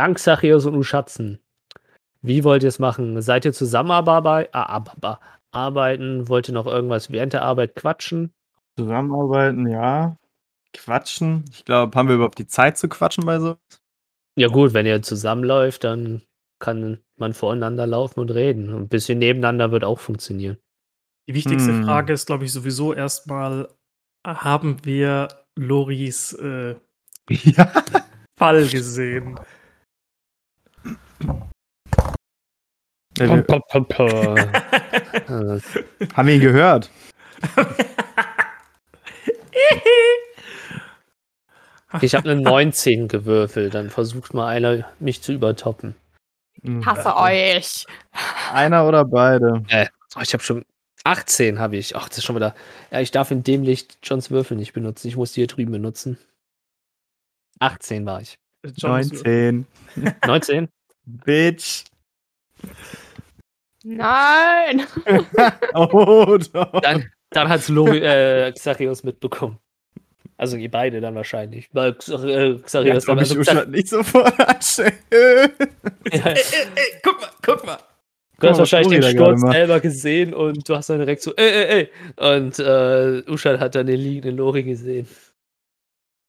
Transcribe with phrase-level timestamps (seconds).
[0.00, 1.40] Dank Sachios und Uschatzen.
[2.22, 3.20] Wie wollt ihr es machen?
[3.20, 4.48] Seid ihr zusammenarbeiten?
[6.26, 8.32] Wollt ihr noch irgendwas während der Arbeit quatschen?
[8.78, 10.16] Zusammenarbeiten, ja.
[10.72, 11.44] Quatschen.
[11.50, 13.58] Ich glaube, haben wir überhaupt die Zeit zu quatschen bei so?
[14.36, 16.22] Ja, gut, wenn ihr zusammenläuft, dann
[16.60, 18.74] kann man voreinander laufen und reden.
[18.74, 20.56] Ein bisschen nebeneinander wird auch funktionieren.
[21.28, 21.84] Die wichtigste hm.
[21.84, 23.68] Frage ist, glaube ich, sowieso erstmal:
[24.26, 26.76] Haben wir Loris äh,
[27.28, 27.70] ja.
[28.38, 29.38] Fall gesehen?
[33.18, 33.44] Ja, wir
[36.16, 36.90] haben ihn gehört.
[42.02, 45.96] Ich habe eine 19 gewürfelt, dann versucht mal einer, mich zu übertoppen.
[46.62, 47.84] Ich hasse euch.
[48.52, 49.64] Einer oder beide?
[49.68, 50.64] Äh, oh, ich habe schon
[51.04, 51.96] 18 habe ich.
[51.96, 52.54] Ach, das ist schon wieder.
[52.90, 55.08] Ja, ich darf in dem Licht Johns Würfel nicht benutzen.
[55.08, 56.18] Ich muss die hier drüben benutzen.
[57.58, 58.36] 18 war ich.
[58.82, 59.66] 19.
[60.26, 60.68] 19?
[61.24, 61.84] Bitch.
[63.82, 64.86] Nein.
[65.74, 66.80] oh, doch.
[66.80, 69.58] Dann, dann hat es äh, Xarios mitbekommen.
[70.36, 71.68] Also ihr beide dann wahrscheinlich.
[71.72, 74.38] Weil äh, Xarios ja, dann ich also, nicht sofort
[74.78, 74.84] ja.
[75.10, 75.50] ey,
[76.10, 77.78] ey, ey, guck mal, guck mal.
[78.40, 81.90] Du hast wahrscheinlich den Sturz selber gesehen und du hast dann direkt so, ey, ey,
[82.16, 82.36] ey.
[82.38, 85.06] Und äh, Uschan hat dann den liegenden Lori gesehen.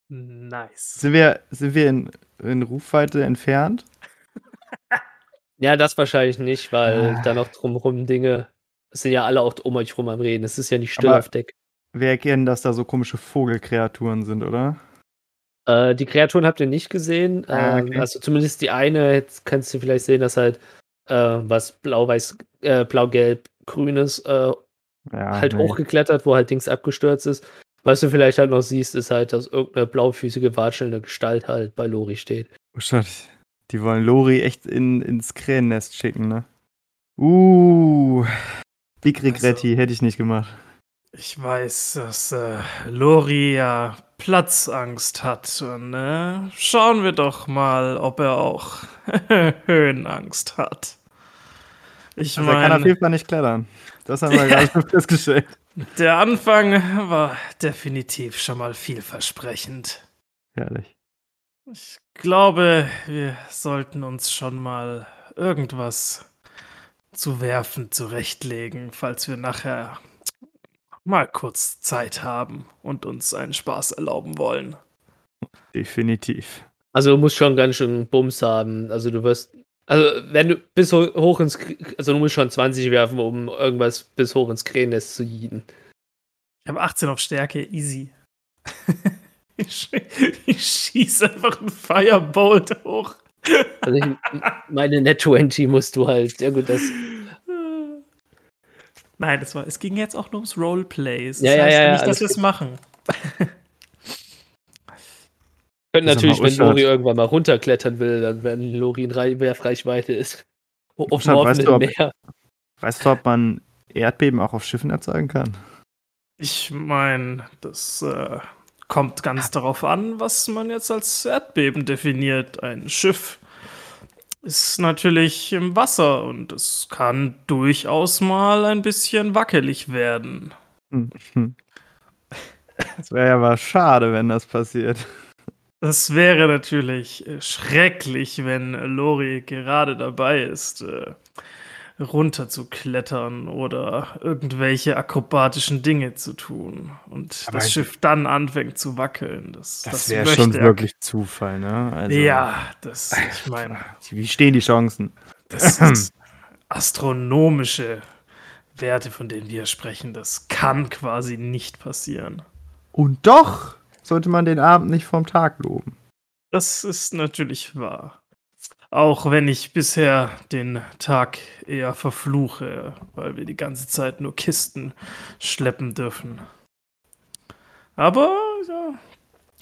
[0.09, 0.95] Nice.
[0.95, 2.11] Sind wir, sind wir in,
[2.43, 3.85] in Rufweite entfernt?
[5.61, 7.21] Ja, das wahrscheinlich nicht, weil ah.
[7.23, 8.47] da noch drumherum Dinge,
[8.89, 10.43] es sind ja alle auch um euch rum am Reden.
[10.43, 11.53] Es ist ja nicht still Aber auf Deck.
[11.93, 14.79] Wir erkennen, dass da so komische Vogelkreaturen sind, oder?
[15.67, 17.47] Äh, die Kreaturen habt ihr nicht gesehen.
[17.47, 17.99] Ah, ähm, okay.
[17.99, 20.59] Also zumindest die eine, jetzt kannst du vielleicht sehen, dass halt
[21.07, 24.51] äh, was blau-weiß, äh, blau-gelb, grünes äh,
[25.11, 25.63] ja, halt nee.
[25.63, 27.45] hochgeklettert, wo halt Dings abgestürzt ist.
[27.83, 31.85] Was du vielleicht halt noch siehst, ist halt, dass irgendeine blaufüßige, watschelnde Gestalt halt bei
[31.85, 32.47] Lori steht.
[32.75, 33.05] Oh Gott,
[33.71, 36.43] die wollen Lori echt in, ins Krähennest schicken, ne?
[37.17, 38.25] Uh,
[39.01, 40.53] Big Regretti, also, hätte ich nicht gemacht.
[41.13, 45.61] Ich weiß, dass äh, Lori ja Platzangst hat.
[45.61, 48.77] Und äh, schauen wir doch mal, ob er auch
[49.65, 50.97] Höhenangst hat.
[52.15, 53.67] Ich also mein, er kann auf jeden Fall nicht klettern.
[54.05, 55.47] Das haben wir gerade schon festgestellt.
[55.97, 56.73] Der Anfang
[57.09, 60.03] war definitiv schon mal vielversprechend.
[60.53, 60.95] Herrlich.
[61.69, 65.05] Ich glaube, wir sollten uns schon mal
[65.35, 66.25] irgendwas
[67.13, 69.99] zu werfen zurechtlegen, falls wir nachher
[71.03, 74.75] mal kurz Zeit haben und uns einen Spaß erlauben wollen.
[75.75, 76.65] Definitiv.
[76.93, 78.91] Also du musst schon ganz schön Bums haben.
[78.91, 79.55] Also du wirst.
[79.85, 81.57] Also wenn du bis hoch ins.
[81.97, 85.63] Also du musst schon 20 werfen, um irgendwas bis hoch ins Krähennest zu jieden.
[86.63, 88.11] Ich habe 18 auf Stärke, easy.
[89.61, 89.89] ich,
[90.45, 93.15] ich schieße einfach einen Firebolt hoch.
[93.81, 94.05] Also ich,
[94.69, 96.39] meine Net 20 musst du halt.
[96.41, 96.81] Ja gut, das.
[99.17, 101.27] Nein, das war, es ging jetzt auch nur ums Roleplay.
[101.27, 102.79] Das ja, heißt ja, ja, nicht, dass wir es machen.
[105.93, 110.43] Können natürlich, wenn Lori irgendwann mal runterklettern will, dann wenn Lori in Werfreichweite ist.
[110.95, 112.11] Auf dem weißt, du, ob, Meer.
[112.79, 115.57] weißt du, ob man Erdbeben auch auf Schiffen erzeugen kann?
[116.37, 118.39] Ich meine, das äh,
[118.91, 122.61] kommt ganz darauf an, was man jetzt als Erdbeben definiert.
[122.61, 123.39] Ein Schiff
[124.41, 130.53] ist natürlich im Wasser und es kann durchaus mal ein bisschen wackelig werden.
[132.99, 134.97] Es wäre ja aber schade, wenn das passiert.
[135.79, 141.13] Es wäre natürlich schrecklich, wenn Lori gerade dabei ist, äh,
[142.01, 149.53] runterzuklettern oder irgendwelche akrobatischen Dinge zu tun und Aber das Schiff dann anfängt zu wackeln.
[149.53, 150.63] Das, das, das wäre schon er.
[150.63, 151.93] wirklich Zufall, ne?
[151.93, 153.77] Also, ja, das, ich meine.
[154.09, 155.11] Wie stehen die Chancen?
[155.49, 156.11] Das sind
[156.69, 158.01] astronomische
[158.75, 160.13] Werte, von denen wir sprechen.
[160.13, 162.41] Das kann quasi nicht passieren.
[162.91, 165.95] Und doch sollte man den Abend nicht vom Tag loben.
[166.51, 168.20] Das ist natürlich wahr.
[168.91, 174.93] Auch wenn ich bisher den Tag eher verfluche, weil wir die ganze Zeit nur Kisten
[175.39, 176.41] schleppen dürfen.
[177.95, 178.93] Aber, ja,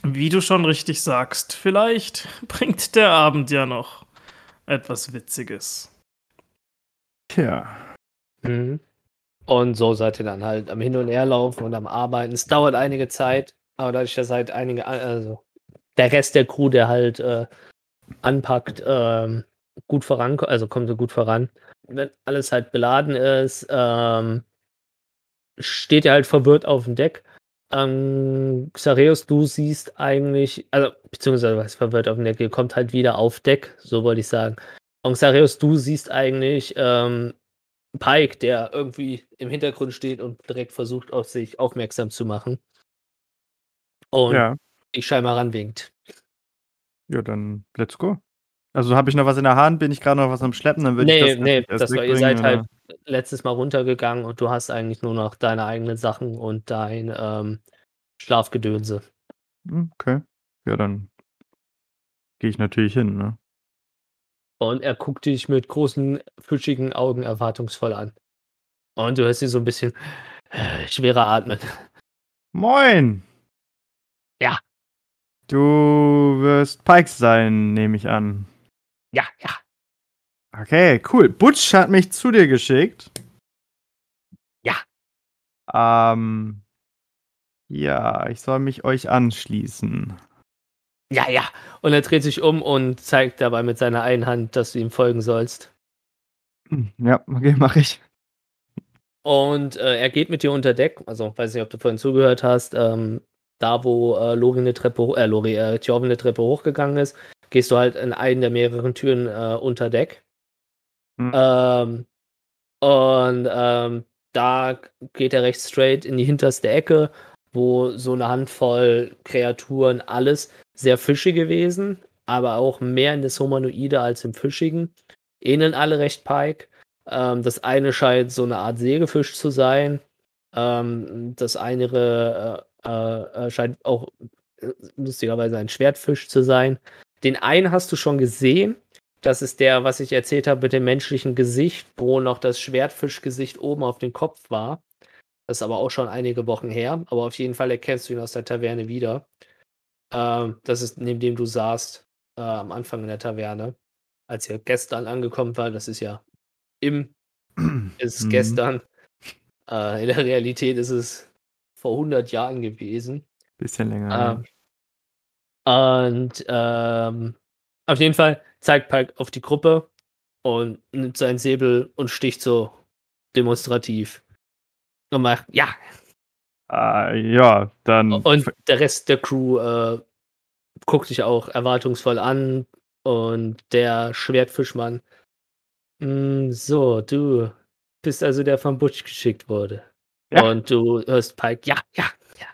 [0.04, 4.08] wie du schon richtig sagst, vielleicht bringt der Abend ja noch
[4.66, 5.92] etwas Witziges.
[7.28, 7.68] Tja.
[8.42, 8.80] Mhm.
[9.46, 12.34] Und so seid ihr dann halt am Hin- und Herlaufen und am Arbeiten.
[12.34, 15.44] Es dauert einige Zeit, aber dadurch, dass halt einige, also
[15.98, 17.46] der Rest der Crew, der halt äh,
[18.22, 19.44] anpackt, ähm,
[19.88, 21.50] gut voran, also kommt so gut voran.
[21.88, 24.44] Wenn alles halt beladen ist, ähm,
[25.58, 27.24] steht er halt verwirrt auf dem Deck
[27.72, 33.18] ähm, Xareus, du siehst eigentlich, also, beziehungsweise, was verwirrt auf den Deck, kommt halt wieder
[33.18, 34.56] auf Deck, so wollte ich sagen.
[35.04, 37.34] Und Xareus, du siehst eigentlich ähm,
[38.00, 42.60] Pike, der irgendwie im Hintergrund steht und direkt versucht, auf sich aufmerksam zu machen.
[44.10, 44.56] Und ja.
[44.92, 45.94] ich scheinbar ranwinkt.
[47.10, 48.18] Ja, dann let's go.
[48.74, 50.84] Also habe ich noch was in der Hand, bin ich gerade noch was am Schleppen,
[50.84, 52.66] dann würde nee, ich das Nee, das war, ihr seid halt
[53.06, 57.60] letztes Mal runtergegangen und du hast eigentlich nur noch deine eigenen Sachen und dein ähm,
[58.22, 59.02] Schlafgedönse.
[59.68, 60.22] Hm, okay.
[60.68, 61.10] Ja, dann
[62.40, 63.38] gehe ich natürlich hin, ne?
[64.62, 68.14] Und er guckt dich mit großen, fischigen Augen erwartungsvoll an.
[68.96, 69.94] Und du hörst sie so ein bisschen
[70.52, 71.60] äh, schwerer atmen.
[72.52, 73.24] Moin!
[74.42, 74.60] Ja.
[75.50, 78.46] Du wirst Pike sein, nehme ich an.
[79.12, 79.50] Ja, ja.
[80.56, 81.28] Okay, cool.
[81.28, 83.10] Butch hat mich zu dir geschickt.
[84.64, 84.76] Ja.
[85.74, 86.62] Ähm,
[87.68, 90.14] ja, ich soll mich euch anschließen.
[91.12, 91.50] Ja, ja.
[91.82, 94.92] Und er dreht sich um und zeigt dabei mit seiner einen Hand, dass du ihm
[94.92, 95.74] folgen sollst.
[96.70, 98.00] Hm, ja, okay, mach ich.
[99.24, 101.02] Und äh, er geht mit dir unter Deck.
[101.08, 102.76] Also, weiß nicht, ob du vorhin zugehört hast.
[102.76, 103.22] Ähm,
[103.60, 107.16] da, wo äh, Lori eine Treppe, äh, Lori, äh, eine Treppe hochgegangen ist,
[107.50, 110.24] gehst du halt in einen der mehreren Türen äh, unter Deck.
[111.18, 111.32] Mhm.
[111.34, 112.06] Ähm,
[112.80, 114.80] und ähm, da
[115.14, 117.12] geht er recht straight in die hinterste Ecke,
[117.52, 124.00] wo so eine Handvoll Kreaturen, alles sehr fischig gewesen, aber auch mehr in das Humanoide
[124.00, 124.94] als im Fischigen.
[125.42, 126.68] Ähneln alle recht Pike.
[127.08, 130.00] Ähm, das eine scheint so eine Art Sägefisch zu sein.
[130.56, 134.10] Ähm, das eine äh, äh, scheint auch
[134.62, 136.80] äh, lustigerweise ein Schwertfisch zu sein.
[137.24, 138.76] Den einen hast du schon gesehen.
[139.22, 143.60] Das ist der, was ich erzählt habe mit dem menschlichen Gesicht, wo noch das Schwertfischgesicht
[143.60, 144.82] oben auf dem Kopf war.
[145.48, 147.04] Das ist aber auch schon einige Wochen her.
[147.08, 149.28] Aber auf jeden Fall erkennst du ihn aus der Taverne wieder.
[150.14, 152.06] Ähm, das ist neben dem du saßt
[152.38, 153.76] äh, am Anfang in der Taverne,
[154.28, 155.72] als ihr gestern angekommen war.
[155.72, 156.24] Das ist ja
[156.80, 157.14] im,
[157.98, 158.30] ist mhm.
[158.30, 158.82] gestern.
[159.70, 161.29] Äh, in der Realität ist es
[161.80, 163.26] vor 100 Jahren gewesen.
[163.58, 164.38] Bisschen länger.
[164.38, 164.46] Ähm,
[165.66, 167.36] und ähm,
[167.88, 169.90] auf jeden Fall zeigt Pike auf die Gruppe
[170.44, 172.72] und nimmt seinen Säbel und sticht so
[173.36, 174.24] demonstrativ.
[175.12, 175.70] Und macht, ja.
[176.68, 178.14] Ah, ja, dann.
[178.14, 180.00] Und der Rest der Crew äh,
[180.86, 182.68] guckt sich auch erwartungsvoll an.
[183.04, 185.02] Und der Schwertfischmann.
[186.00, 187.52] Mm, so, du
[188.02, 189.89] bist also der von Butch geschickt wurde.
[190.32, 190.44] Ja.
[190.44, 192.06] Und du hörst Pike, ja, ja,
[192.40, 192.48] ja.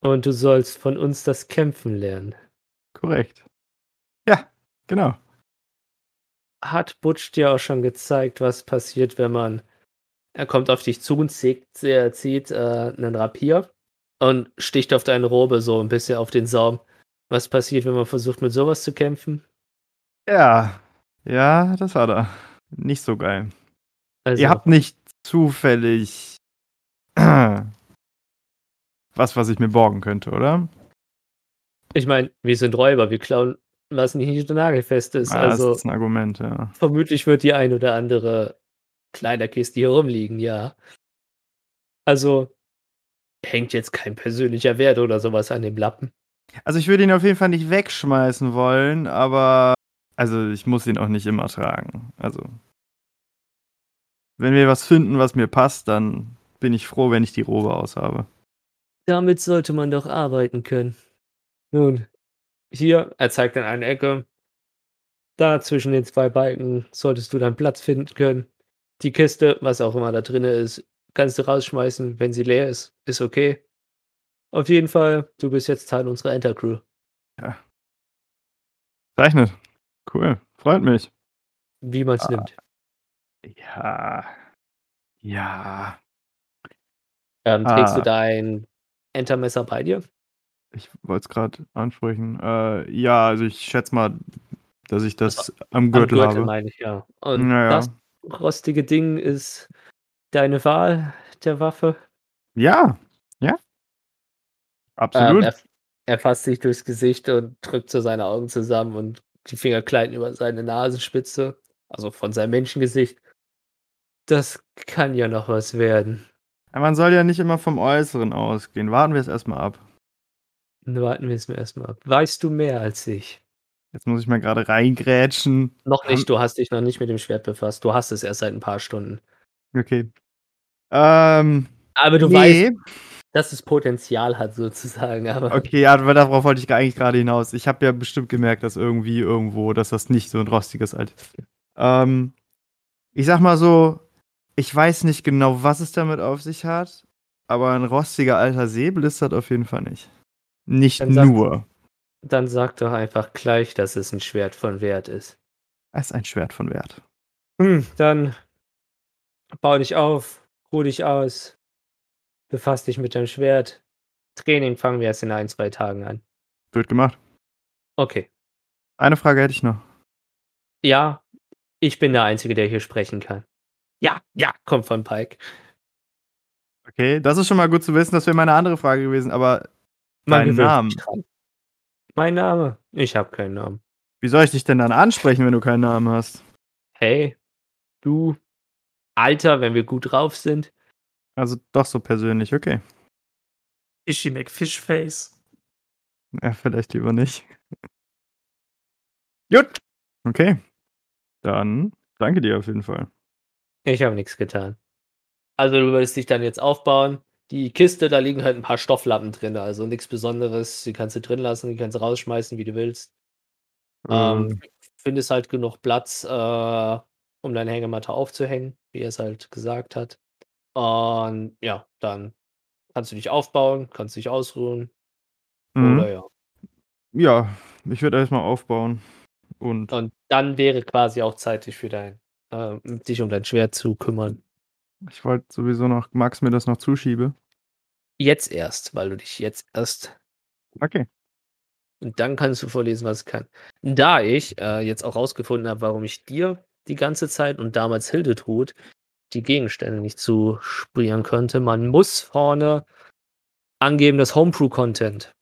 [0.00, 2.34] Und du sollst von uns das Kämpfen lernen.
[2.94, 3.44] Korrekt.
[4.28, 4.50] Ja,
[4.86, 5.16] genau.
[6.64, 9.62] Hat Butch dir auch schon gezeigt, was passiert, wenn man.
[10.34, 13.70] Er kommt auf dich zu und zieht, er zieht äh, einen Rapier
[14.20, 16.80] und sticht auf deine Robe so ein bisschen auf den Saum.
[17.28, 19.44] Was passiert, wenn man versucht, mit sowas zu kämpfen?
[20.28, 20.80] Ja,
[21.24, 22.28] ja, das war da.
[22.70, 23.50] Nicht so geil.
[24.24, 26.36] Also, Ihr habt nicht zufällig
[29.14, 30.68] was, was ich mir borgen könnte, oder?
[31.94, 33.56] Ich meine, wir sind Räuber, wir klauen,
[33.90, 35.32] was nicht nagelfest ist.
[35.32, 36.70] Ah, also, das ist ein Argument, ja.
[36.74, 38.56] Vermutlich wird die ein oder andere
[39.12, 40.76] Kleiderkiste hier rumliegen, ja.
[42.04, 42.54] Also
[43.44, 46.12] hängt jetzt kein persönlicher Wert oder sowas an dem Lappen.
[46.64, 49.74] Also ich würde ihn auf jeden Fall nicht wegschmeißen wollen, aber
[50.16, 52.12] also ich muss ihn auch nicht immer tragen.
[52.16, 52.42] Also
[54.38, 57.74] wenn wir was finden, was mir passt, dann bin ich froh, wenn ich die Robe
[57.74, 58.26] aushabe.
[59.06, 60.96] Damit sollte man doch arbeiten können.
[61.72, 62.06] Nun,
[62.70, 64.26] hier, er zeigt in eine Ecke.
[65.36, 68.46] Da zwischen den zwei Balken solltest du dann Platz finden können.
[69.02, 72.94] Die Kiste, was auch immer da drin ist, kannst du rausschmeißen, wenn sie leer ist.
[73.06, 73.64] Ist okay.
[74.50, 76.78] Auf jeden Fall, du bist jetzt Teil unserer Entercrew.
[77.40, 77.58] Ja.
[79.16, 79.52] Zeichnet.
[80.12, 80.40] Cool.
[80.58, 81.10] Freut mich.
[81.80, 82.30] Wie man es ah.
[82.30, 82.56] nimmt.
[83.56, 84.24] Ja.
[85.20, 85.98] Ja.
[87.44, 88.04] Ähm, trägst du ah.
[88.04, 88.66] dein
[89.12, 90.02] Entermesser bei dir?
[90.72, 92.38] Ich wollte es gerade ansprechen.
[92.40, 94.18] Äh, ja, also ich schätze mal,
[94.88, 96.44] dass ich das am Gürtel, am Gürtel habe.
[96.44, 97.06] meine ich, ja.
[97.20, 97.70] Und naja.
[97.70, 97.90] das
[98.40, 99.68] rostige Ding ist
[100.30, 101.14] deine Wahl
[101.44, 101.96] der Waffe?
[102.54, 102.98] Ja,
[103.40, 103.56] ja.
[104.96, 105.42] Absolut.
[105.44, 105.54] Ähm, er,
[106.06, 110.14] er fasst sich durchs Gesicht und drückt so seine Augen zusammen und die Finger gleiten
[110.14, 113.18] über seine Nasenspitze, also von seinem Menschengesicht.
[114.28, 116.26] Das kann ja noch was werden.
[116.72, 118.90] Man soll ja nicht immer vom Äußeren ausgehen.
[118.90, 119.78] Warten wir es erstmal ab.
[120.84, 122.00] Warten wir es mir erstmal ab.
[122.04, 123.42] Weißt du mehr als ich?
[123.92, 125.74] Jetzt muss ich mal gerade reingrätschen.
[125.84, 127.84] Noch nicht, du hast dich noch nicht mit dem Schwert befasst.
[127.84, 129.20] Du hast es erst seit ein paar Stunden.
[129.74, 130.10] Okay.
[130.90, 132.34] Ähm, Aber du nee.
[132.34, 132.72] weißt,
[133.32, 135.28] dass es Potenzial hat, sozusagen.
[135.30, 137.54] Aber okay, ja, darauf wollte ich eigentlich gerade hinaus.
[137.54, 141.14] Ich habe ja bestimmt gemerkt, dass irgendwie irgendwo, dass das nicht so ein rostiges Alt
[141.16, 141.36] ist.
[141.76, 142.34] Ähm,
[143.14, 144.00] ich sag mal so,
[144.58, 147.06] ich weiß nicht genau, was es damit auf sich hat,
[147.46, 150.10] aber ein rostiger alter Säbel ist das auf jeden Fall nicht.
[150.66, 151.50] Nicht dann nur.
[151.50, 151.66] Sag,
[152.22, 155.38] dann sag doch einfach gleich, dass es ein Schwert von Wert ist.
[155.92, 157.00] Es ist ein Schwert von Wert.
[157.62, 158.34] Hm, dann
[159.60, 161.56] bau dich auf, ruh dich aus,
[162.50, 163.80] befass dich mit deinem Schwert.
[164.34, 166.20] Training fangen wir erst in ein, zwei Tagen an.
[166.72, 167.16] Wird gemacht.
[167.96, 168.28] Okay.
[168.96, 169.80] Eine Frage hätte ich noch.
[170.84, 171.22] Ja,
[171.78, 173.44] ich bin der Einzige, der hier sprechen kann.
[174.00, 175.38] Ja, ja, kommt von Pike.
[176.88, 178.14] Okay, das ist schon mal gut zu wissen.
[178.14, 179.68] Das wäre meine andere Frage gewesen, aber
[180.24, 180.90] mein Name.
[182.14, 182.78] Mein Name?
[182.92, 183.80] Ich habe keinen Namen.
[184.20, 186.42] Wie soll ich dich denn dann ansprechen, wenn du keinen Namen hast?
[186.94, 187.36] Hey,
[188.00, 188.36] du,
[189.14, 190.72] Alter, wenn wir gut drauf sind.
[191.36, 192.80] Also doch so persönlich, okay.
[194.08, 195.38] Fishy McFishface.
[196.42, 197.44] Ja, vielleicht lieber nicht.
[199.52, 199.78] Gut.
[200.24, 200.58] Okay.
[201.42, 203.08] Dann danke dir auf jeden Fall.
[203.88, 204.76] Ich habe nichts getan.
[205.56, 207.20] Also du würdest dich dann jetzt aufbauen.
[207.50, 210.84] Die Kiste, da liegen halt ein paar Stofflappen drin, also nichts Besonderes.
[210.84, 213.14] Die kannst du drin lassen, die kannst du rausschmeißen, wie du willst.
[214.08, 214.60] Ähm, ähm.
[214.96, 220.18] findest halt genug Platz, äh, um deine Hängematte aufzuhängen, wie er es halt gesagt hat.
[220.74, 222.34] Und ja, dann
[222.94, 224.90] kannst du dich aufbauen, kannst dich ausruhen.
[225.74, 225.98] Mhm.
[225.98, 226.24] Oder ja.
[227.12, 227.56] Ja,
[227.90, 229.00] ich würde erstmal aufbauen.
[229.58, 233.74] Und, und dann wäre quasi auch Zeit, dich für dein, äh, dich um dein Schwert
[233.74, 234.42] zu kümmern.
[235.10, 237.34] Ich wollte sowieso noch, magst mir das noch zuschiebe?
[238.18, 240.18] Jetzt erst, weil du dich jetzt erst.
[240.80, 241.06] Okay.
[242.00, 243.46] Und dann kannst du vorlesen, was ich kann.
[243.82, 248.10] Da ich äh, jetzt auch rausgefunden habe, warum ich dir die ganze Zeit und damals
[248.10, 248.74] Hildetrud
[249.34, 252.86] die Gegenstände nicht zusprieren könnte, man muss vorne
[253.78, 255.32] angeben, dass Homebrew-Content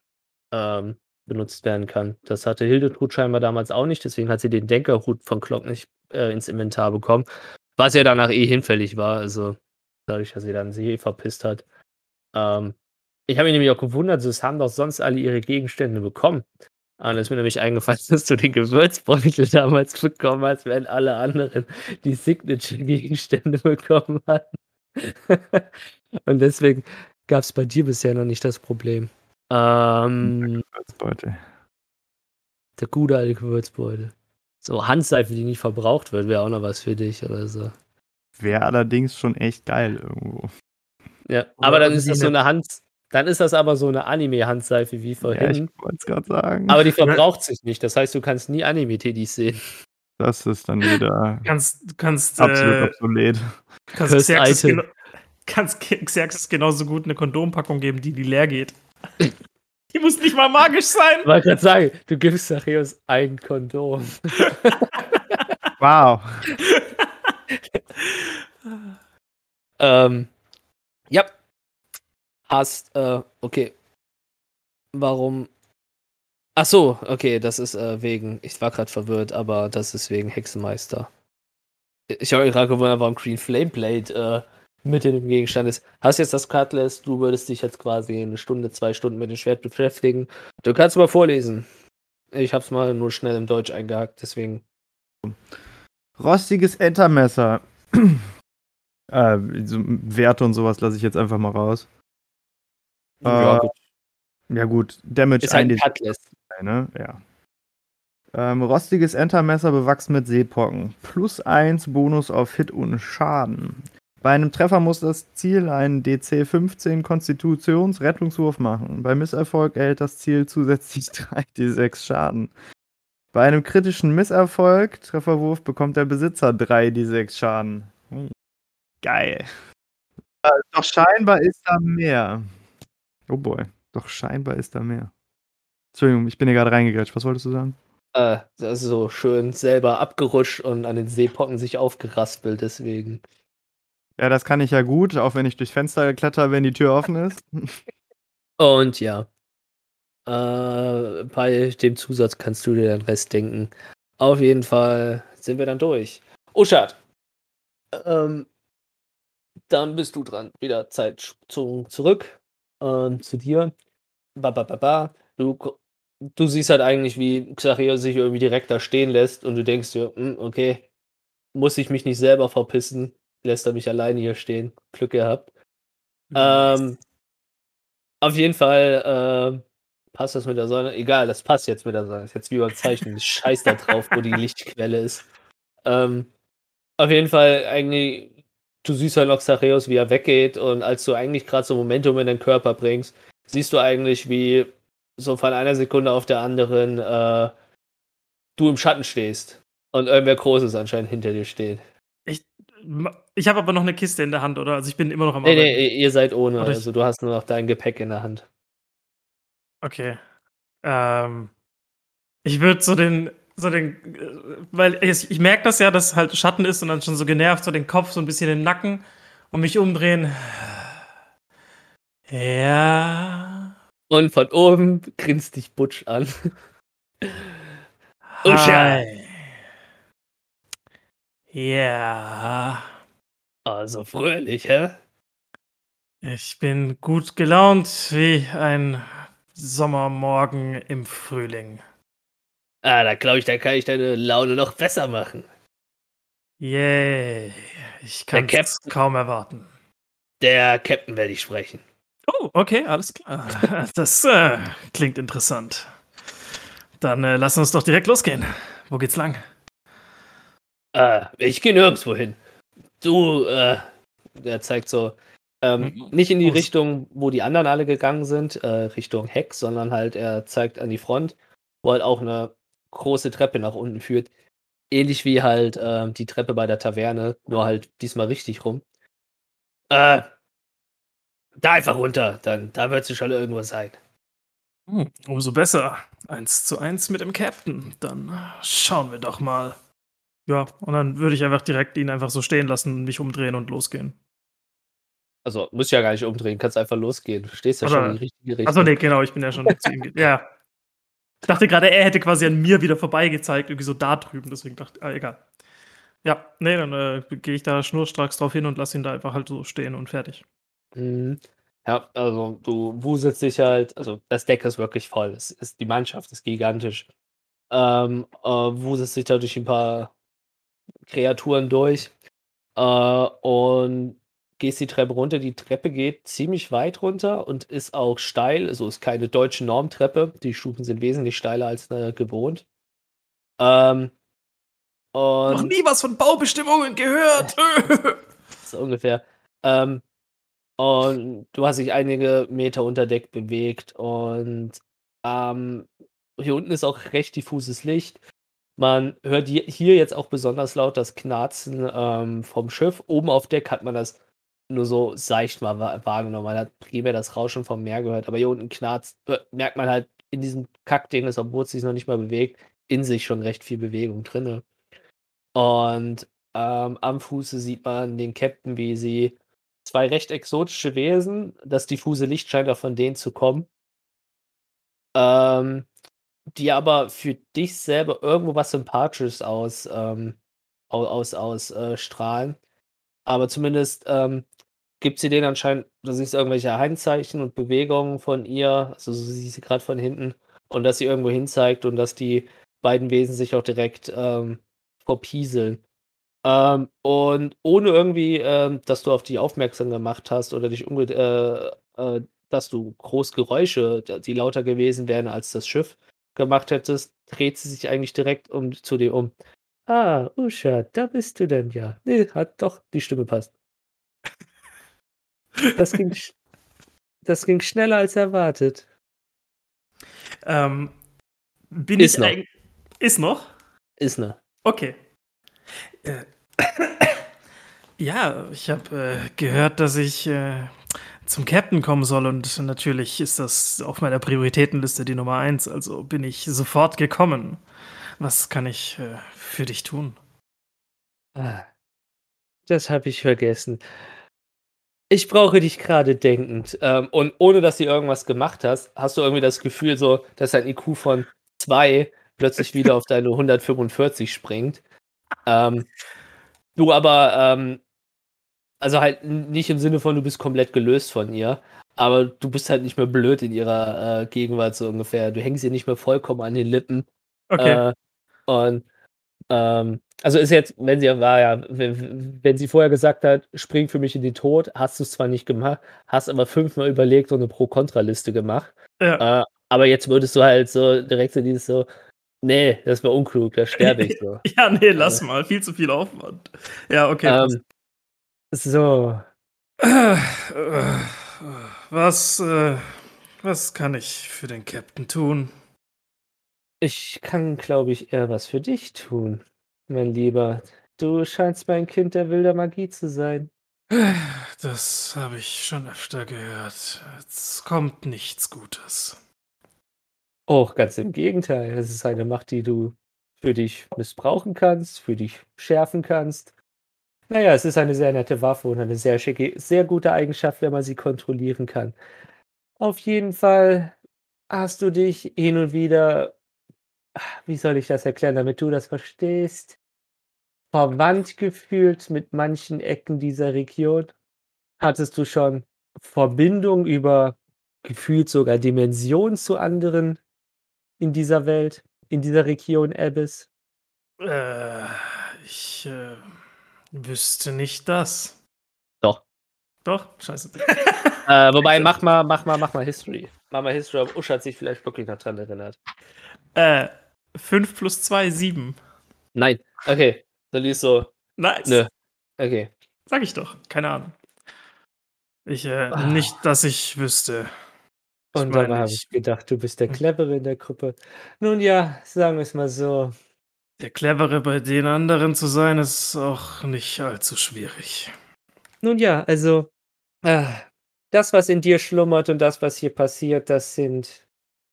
[0.53, 0.97] ähm,
[1.27, 2.17] benutzt werden kann.
[2.25, 5.89] Das hatte Hildetrud scheinbar damals auch nicht, deswegen hat sie den Denkerhut von Glock nicht
[6.13, 7.25] äh, ins Inventar bekommen,
[7.77, 9.57] was ja danach eh hinfällig war, also
[10.07, 11.65] dadurch, dass sie dann sie eh verpisst hat.
[12.35, 12.75] Ähm,
[13.29, 16.45] ich habe mich nämlich auch gewundert, so haben doch sonst alle ihre Gegenstände bekommen.
[16.99, 21.17] Und es ist mir nämlich eingefallen, dass du den Gewürzbeutel damals bekommen hast, während alle
[21.17, 21.67] anderen
[22.05, 24.57] die Signature-Gegenstände bekommen hatten.
[26.25, 26.85] Und deswegen
[27.27, 29.11] gab es bei dir bisher noch nicht das Problem.
[29.51, 31.37] Ähm, Gewürzbeutel.
[32.81, 34.13] Der gute alte Gewürzbeutel.
[34.67, 37.71] So, Handseife, die nicht verbraucht wird, wäre auch noch was für dich oder so.
[38.41, 40.49] Wäre allerdings schon echt geil irgendwo.
[41.29, 42.67] Ja, aber dann ist das so eine Hand,
[43.11, 45.43] dann ist das aber so eine Anime-Handseife wie vorhin.
[45.43, 46.69] Ja, ich wollte es gerade sagen.
[46.69, 47.81] Aber die verbraucht sich nicht.
[47.85, 49.61] Das heißt, du kannst nie Anime-Teddys sehen.
[50.19, 53.39] Das ist dann wieder kannst, kannst, absolut äh, obsolet.
[53.87, 54.77] Kannst Xerxes,
[55.47, 58.75] kannst Xerxes genauso gut eine Kondompackung geben, die, die leer geht.
[59.97, 61.21] die muss nicht mal magisch sein.
[61.21, 64.07] Ich wollte gerade sagen, du gibst Zacheus ein Kondom.
[65.79, 66.21] wow.
[69.79, 70.29] ähm,
[71.09, 71.25] ja,
[72.49, 73.73] hast, äh, okay.
[74.93, 75.49] Warum?
[76.55, 80.29] Ach so, okay, das ist äh, wegen, ich war gerade verwirrt, aber das ist wegen
[80.29, 81.11] Hexenmeister.
[82.09, 84.56] Ich habe gerade gewundert, warum Green Flame Blade äh,
[84.87, 85.85] mit in dem Gegenstand ist.
[86.00, 89.37] Hast jetzt das Cutlass, du würdest dich jetzt quasi eine Stunde, zwei Stunden mit dem
[89.37, 90.28] Schwert beschäftigen.
[90.62, 91.66] Du kannst mal vorlesen.
[92.33, 94.64] Ich hab's mal nur schnell im Deutsch eingehakt, deswegen.
[96.19, 97.61] Rostiges Entermesser.
[99.12, 101.88] äh, so Werte und sowas lasse ich jetzt einfach mal raus.
[103.23, 103.71] Ja, äh, gut.
[104.49, 104.99] Ja, gut.
[105.02, 106.19] Damage ist ein Cutlass.
[106.61, 106.88] Ne?
[106.97, 107.21] Ja.
[108.35, 110.95] Ähm, rostiges Entermesser bewachsen mit Seepocken.
[111.02, 113.83] Plus 1 Bonus auf Hit und Schaden.
[114.26, 119.04] Bei einem Treffer muss das Ziel einen DC 15 Konstitutionsrettungswurf machen.
[119.04, 122.50] Bei Misserfolg erhält das Ziel zusätzlich 3d6 Schaden.
[123.30, 127.85] Bei einem kritischen Misserfolg, Trefferwurf, bekommt der Besitzer 3d6 Schaden.
[129.00, 129.45] Geil.
[130.42, 132.42] Äh, doch scheinbar ist da mehr.
[133.28, 135.12] Oh boy, doch scheinbar ist da mehr.
[135.92, 137.14] Entschuldigung, ich bin hier gerade reingegrätscht.
[137.14, 137.76] Was wolltest du sagen?
[138.12, 143.21] Äh, das ist so schön selber abgerutscht und an den Seepocken sich aufgeraspelt, deswegen.
[144.19, 146.95] Ja, das kann ich ja gut, auch wenn ich durchs Fenster kletter, wenn die Tür
[146.95, 147.45] offen ist.
[148.59, 149.27] Und ja.
[150.27, 153.71] Äh, bei dem Zusatz kannst du dir den Rest denken.
[154.19, 156.21] Auf jeden Fall sind wir dann durch.
[156.55, 156.97] Uschat.
[158.05, 158.47] Ähm,
[159.69, 160.51] dann bist du dran.
[160.61, 162.41] Wieder Zeit zu, zurück
[162.83, 163.75] ähm, zu dir.
[164.35, 165.15] Ba, ba, ba, ba.
[165.37, 165.59] Du,
[166.21, 169.93] du siehst halt eigentlich, wie Xachios sich irgendwie direkt da stehen lässt und du denkst
[169.93, 170.89] dir, hm, okay,
[171.55, 173.15] muss ich mich nicht selber verpissen,
[173.47, 174.73] lässt er mich alleine hier stehen.
[174.93, 175.53] Glück gehabt.
[176.35, 176.99] Ähm,
[178.21, 179.67] auf jeden Fall äh,
[180.12, 180.95] passt das mit der Sonne.
[180.95, 182.23] Egal, das passt jetzt mit der Sonne.
[182.23, 183.21] Das ist jetzt wie beim Zeichnen.
[183.21, 185.25] Scheiß da drauf, wo die Lichtquelle ist.
[185.85, 186.26] Ähm,
[186.99, 188.45] auf jeden Fall, eigentlich,
[188.83, 190.57] du siehst halt noch Sacheus, wie er weggeht.
[190.57, 193.15] Und als du eigentlich gerade so Momentum in den Körper bringst,
[193.47, 194.67] siehst du eigentlich, wie
[195.19, 197.50] so von einer Sekunde auf der anderen äh,
[198.57, 199.62] du im Schatten stehst.
[199.93, 201.79] Und irgendwer Großes anscheinend hinter dir steht.
[203.35, 204.75] Ich, habe aber noch eine Kiste in der Hand, oder?
[204.75, 205.61] Also ich bin immer noch am Arbeiten.
[205.61, 206.61] Nee, nee, ihr seid ohne.
[206.61, 208.49] Also du hast nur noch dein Gepäck in der Hand.
[209.80, 210.18] Okay.
[210.83, 211.50] Ähm,
[212.45, 213.97] ich würde so den, so den,
[214.73, 217.64] weil ich, ich merke das ja, dass halt Schatten ist und dann schon so genervt,
[217.64, 219.04] so den Kopf, so ein bisschen den Nacken
[219.50, 220.33] und mich umdrehen.
[222.28, 223.76] Ja.
[224.09, 226.28] Und von oben grinst dich Butch an.
[228.45, 229.25] Hi.
[231.57, 232.83] Ja.
[233.65, 234.91] Also fröhlich, hä?
[236.21, 239.03] Ich bin gut gelaunt wie ein
[239.55, 241.81] Sommermorgen im Frühling.
[242.83, 245.45] Ah, da glaube ich, da kann ich deine Laune noch besser machen.
[246.59, 247.55] Yay.
[248.03, 249.67] Ich kann es kaum erwarten.
[250.43, 251.81] Der Captain werde ich sprechen.
[252.27, 253.49] Oh, okay, alles klar.
[253.95, 254.59] Das äh,
[254.93, 255.87] klingt interessant.
[257.01, 258.45] Dann äh, lass uns doch direkt losgehen.
[258.91, 259.43] Wo geht's lang?
[260.97, 262.35] Äh, ich gehe nirgendwo hin.
[263.00, 263.76] Du, äh,
[264.33, 265.12] der zeigt so,
[265.61, 266.09] ähm, mhm.
[266.11, 270.17] nicht in die Richtung, wo die anderen alle gegangen sind, äh, Richtung Heck, sondern halt
[270.17, 271.37] er zeigt an die Front,
[271.83, 272.55] wo halt auch eine
[272.93, 274.31] große Treppe nach unten führt.
[274.91, 278.80] Ähnlich wie halt äh, die Treppe bei der Taverne, nur halt diesmal richtig rum.
[279.91, 280.23] Äh,
[281.56, 283.91] da einfach runter, dann da wird es schon irgendwo sein.
[284.89, 285.99] Hm, umso besser.
[286.28, 287.95] Eins zu eins mit dem Captain.
[288.00, 289.75] Dann schauen wir doch mal.
[290.47, 293.69] Ja, und dann würde ich einfach direkt ihn einfach so stehen lassen, mich umdrehen und
[293.69, 294.19] losgehen.
[295.45, 297.45] Also, muss ja gar nicht umdrehen, kannst einfach losgehen.
[297.45, 298.67] Du stehst ja Oder, schon in die richtige Richtung.
[298.69, 300.13] Achso, nee, genau, ich bin ja schon zu ihm.
[300.17, 300.49] Ja.
[301.43, 304.75] Ich dachte gerade, er hätte quasi an mir wieder vorbeigezeigt, irgendwie so da drüben, deswegen
[304.75, 305.45] dachte ich, ah, egal.
[306.25, 309.35] Ja, nee, dann äh, gehe ich da schnurstracks drauf hin und lasse ihn da einfach
[309.35, 310.45] halt so stehen und fertig.
[310.95, 311.39] Mhm.
[311.87, 315.30] Ja, also du wuselst dich halt, also das Deck ist wirklich voll.
[315.30, 317.06] Es ist, die Mannschaft ist gigantisch.
[317.71, 320.16] Ähm, äh, wuselst dich da durch ein paar
[321.06, 322.11] Kreaturen durch
[322.76, 324.21] äh, und
[324.59, 325.39] gehst die Treppe runter.
[325.39, 328.69] Die Treppe geht ziemlich weit runter und ist auch steil.
[328.69, 330.32] Also ist keine deutsche Normtreppe.
[330.43, 332.67] Die Stufen sind wesentlich steiler als äh, gewohnt.
[333.61, 334.11] Ähm,
[335.54, 337.56] Noch nie was von Baubestimmungen gehört.
[338.65, 339.25] so ungefähr.
[339.63, 340.02] Ähm,
[340.76, 344.73] und du hast dich einige Meter unter Deck bewegt und
[345.25, 345.89] ähm,
[346.39, 348.21] hier unten ist auch recht diffuses Licht.
[348.78, 353.02] Man hört hier jetzt auch besonders laut das Knarzen ähm, vom Schiff.
[353.06, 354.21] Oben auf Deck hat man das
[354.69, 356.45] nur so seicht mal wahrgenommen.
[356.45, 359.89] Man hat primär das Rauschen vom Meer gehört, aber hier unten knarzt, äh, merkt man
[359.89, 363.43] halt in diesem Kackding, ist, obwohl es sich noch nicht mal bewegt, in sich schon
[363.43, 364.62] recht viel Bewegung drinne.
[365.54, 369.39] Und ähm, am Fuße sieht man den Captain, wie sie
[369.84, 371.54] zwei recht exotische Wesen.
[371.65, 373.67] Das diffuse Licht scheint auch von denen zu kommen.
[375.15, 375.86] Ähm,
[376.47, 380.37] die aber für dich selber irgendwo was Sympathisches aus, ähm,
[380.89, 382.56] aus, aus äh, strahlen.
[383.25, 384.45] Aber zumindest ähm,
[385.00, 389.54] gibt sie denen anscheinend, du siehst irgendwelche Handzeichen und Bewegungen von ihr, also so siehst
[389.56, 390.35] sie gerade von hinten,
[390.69, 392.49] und dass sie irgendwo hin zeigt und dass die
[392.82, 394.61] beiden Wesen sich auch direkt ähm,
[395.04, 395.85] verpieseln.
[396.45, 401.04] Ähm, und ohne irgendwie, ähm, dass du auf die aufmerksam gemacht hast oder dich umge
[401.97, 405.97] äh, äh, dass du groß Geräusche, die lauter gewesen wären als das Schiff,
[406.37, 409.33] gemacht hättest, dreht sie sich eigentlich direkt um zu dir um.
[409.87, 412.01] Ah, Usha, da bist du denn ja.
[412.05, 413.53] Nee, hat doch, die Stimme passt.
[415.77, 416.15] Das ging,
[417.23, 418.87] das ging schneller als erwartet.
[420.45, 420.91] Ähm,
[421.71, 422.45] bin ist ich noch.
[422.99, 423.55] Ist noch?
[423.97, 424.37] Ist noch.
[424.65, 424.95] Okay.
[426.03, 426.25] Äh,
[427.99, 430.67] ja, ich habe äh, gehört, dass ich äh,
[431.26, 435.69] zum Captain kommen soll und natürlich ist das auf meiner Prioritätenliste die Nummer eins.
[435.69, 437.56] Also bin ich sofort gekommen.
[438.19, 440.17] Was kann ich äh, für dich tun?
[441.35, 441.65] Ah,
[442.69, 443.78] das habe ich vergessen.
[445.09, 446.78] Ich brauche dich gerade denkend.
[446.80, 450.50] Ähm, und ohne dass du irgendwas gemacht hast, hast du irgendwie das Gefühl, so, dass
[450.50, 451.26] dein IQ von
[451.59, 454.82] 2 plötzlich wieder auf deine 145 springt.
[455.47, 455.87] Ähm,
[456.76, 457.80] du aber, ähm,
[458.80, 461.62] also halt nicht im Sinne von, du bist komplett gelöst von ihr,
[461.97, 465.30] aber du bist halt nicht mehr blöd in ihrer äh, Gegenwart so ungefähr.
[465.30, 467.06] Du hängst ihr nicht mehr vollkommen an den Lippen.
[467.49, 467.91] Okay.
[467.91, 467.93] Äh,
[468.47, 468.84] und
[469.50, 473.89] Ähm, also ist jetzt, wenn sie war ja, wenn, wenn sie vorher gesagt hat, spring
[473.89, 477.32] für mich in den Tod, hast du es zwar nicht gemacht, hast aber fünfmal überlegt
[477.32, 478.73] und eine Pro-Kontra-Liste gemacht.
[479.00, 479.43] Ja.
[479.43, 481.86] Äh, aber jetzt würdest du halt so direkt so dieses so,
[482.43, 484.41] nee, das war unklug, da sterbe ich so.
[484.56, 486.50] ja, nee, lass mal, viel zu viel Aufwand.
[486.91, 487.45] Ja, okay.
[487.45, 487.62] Ähm,
[488.52, 489.21] so.
[491.91, 492.78] Was, äh,
[493.43, 495.50] was kann ich für den Captain tun?
[496.80, 499.45] Ich kann, glaube ich, eher was für dich tun,
[499.89, 500.63] mein Lieber.
[500.99, 503.50] Du scheinst mein Kind der wilder Magie zu sein.
[504.61, 507.04] Das habe ich schon öfter gehört.
[507.19, 509.17] Es kommt nichts Gutes.
[510.49, 511.76] Oh, ganz im Gegenteil.
[511.76, 512.95] Es ist eine Macht, die du
[513.41, 516.55] für dich missbrauchen kannst, für dich schärfen kannst.
[517.28, 520.73] Naja, es ist eine sehr nette Waffe und eine sehr schicke, sehr gute Eigenschaft, wenn
[520.73, 521.95] man sie kontrollieren kann.
[522.78, 523.95] Auf jeden Fall
[524.50, 526.36] hast du dich hin und wieder
[527.47, 529.78] wie soll ich das erklären, damit du das verstehst,
[530.71, 534.06] verwandt gefühlt mit manchen Ecken dieser Region?
[534.80, 535.65] Hattest du schon
[536.00, 537.36] Verbindung über
[537.82, 540.19] gefühlt sogar Dimensionen zu anderen
[540.99, 543.49] in dieser Welt, in dieser Region Abyss?
[544.21, 544.84] Äh,
[545.45, 546.17] ich äh,
[547.04, 548.41] wüsste nicht das.
[549.00, 549.23] Doch.
[549.85, 550.09] Doch?
[550.21, 550.50] Scheiße.
[551.28, 553.28] äh, wobei, mach mal, mach mal, mach mal History.
[553.50, 555.78] Mach mal History, ob Usch hat sich vielleicht wirklich noch dran erinnert.
[556.54, 556.89] Äh,
[557.37, 558.75] 5 plus 2, 7.
[559.35, 559.59] Nein.
[559.87, 560.25] Okay.
[560.50, 561.13] Dann liest so.
[561.37, 561.67] Nice.
[561.69, 561.87] Nö.
[562.39, 562.71] Okay.
[563.09, 563.56] Sag ich doch.
[563.69, 564.13] Keine Ahnung.
[565.45, 566.06] Ich, äh, ah.
[566.06, 567.49] nicht, dass ich wüsste.
[568.32, 569.95] Und dann habe ich gedacht, du bist der hm.
[569.95, 570.95] Clevere in der Gruppe.
[571.41, 573.13] Nun ja, sagen wir es mal so.
[573.80, 578.10] Der Clevere bei den anderen zu sein, ist auch nicht allzu schwierig.
[578.80, 579.69] Nun ja, also,
[580.23, 580.47] äh,
[581.10, 584.26] das, was in dir schlummert und das, was hier passiert, das sind,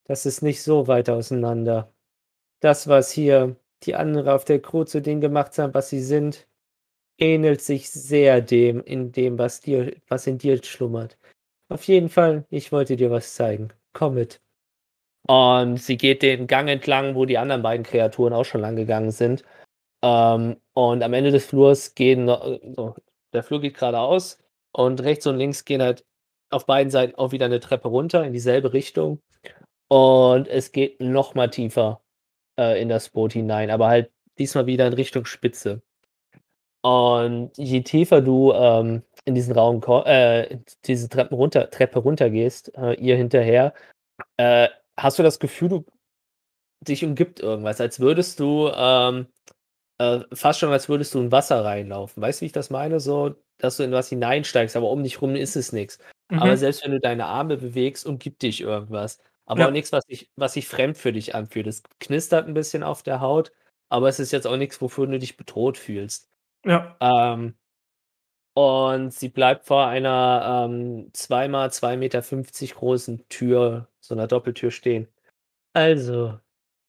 [0.05, 1.93] das ist nicht so weit auseinander
[2.63, 6.47] das, was hier die anderen auf der Crew zu denen gemacht haben, was sie sind,
[7.19, 11.17] ähnelt sich sehr dem, in dem, was dir, was in dir schlummert.
[11.69, 13.69] Auf jeden Fall, ich wollte dir was zeigen.
[13.91, 14.41] Komm mit.
[15.27, 19.12] Und sie geht den Gang entlang, wo die anderen beiden Kreaturen auch schon lang gegangen
[19.12, 19.43] sind.
[20.03, 22.95] Ähm, und am Ende des Flurs gehen, so,
[23.33, 24.39] der Flur geht geradeaus
[24.73, 26.05] und rechts und links gehen halt
[26.49, 29.21] auf beiden Seiten auch wieder eine Treppe runter in dieselbe Richtung.
[29.88, 32.01] Und es geht noch mal tiefer
[32.59, 35.81] äh, in das Boot hinein, aber halt diesmal wieder in Richtung Spitze.
[36.81, 42.93] Und je tiefer du ähm, in diesen Raum, äh, diese Treppen runter, Treppe runtergehst, äh,
[42.95, 43.73] ihr hinterher,
[44.38, 45.86] äh, hast du das Gefühl, du
[46.82, 49.27] dich umgibt irgendwas, als würdest du ähm,
[49.99, 52.21] äh, fast schon, als würdest du in Wasser reinlaufen.
[52.21, 52.99] Weißt du, wie ich das meine?
[52.99, 55.99] So, dass du in was hineinsteigst, aber um dich rum ist es nichts.
[56.29, 56.39] Mhm.
[56.39, 59.19] Aber selbst wenn du deine Arme bewegst, umgibt dich irgendwas.
[59.45, 59.67] Aber ja.
[59.67, 61.67] auch nichts, was sich, was sich fremd für dich anfühlt.
[61.67, 63.51] Es knistert ein bisschen auf der Haut,
[63.89, 66.29] aber es ist jetzt auch nichts, wofür du dich bedroht fühlst.
[66.65, 66.95] Ja.
[67.01, 67.56] Ähm,
[68.53, 72.21] und sie bleibt vor einer ähm, 2x2,50 Meter
[72.75, 75.07] großen Tür, so einer Doppeltür stehen.
[75.73, 76.39] Also,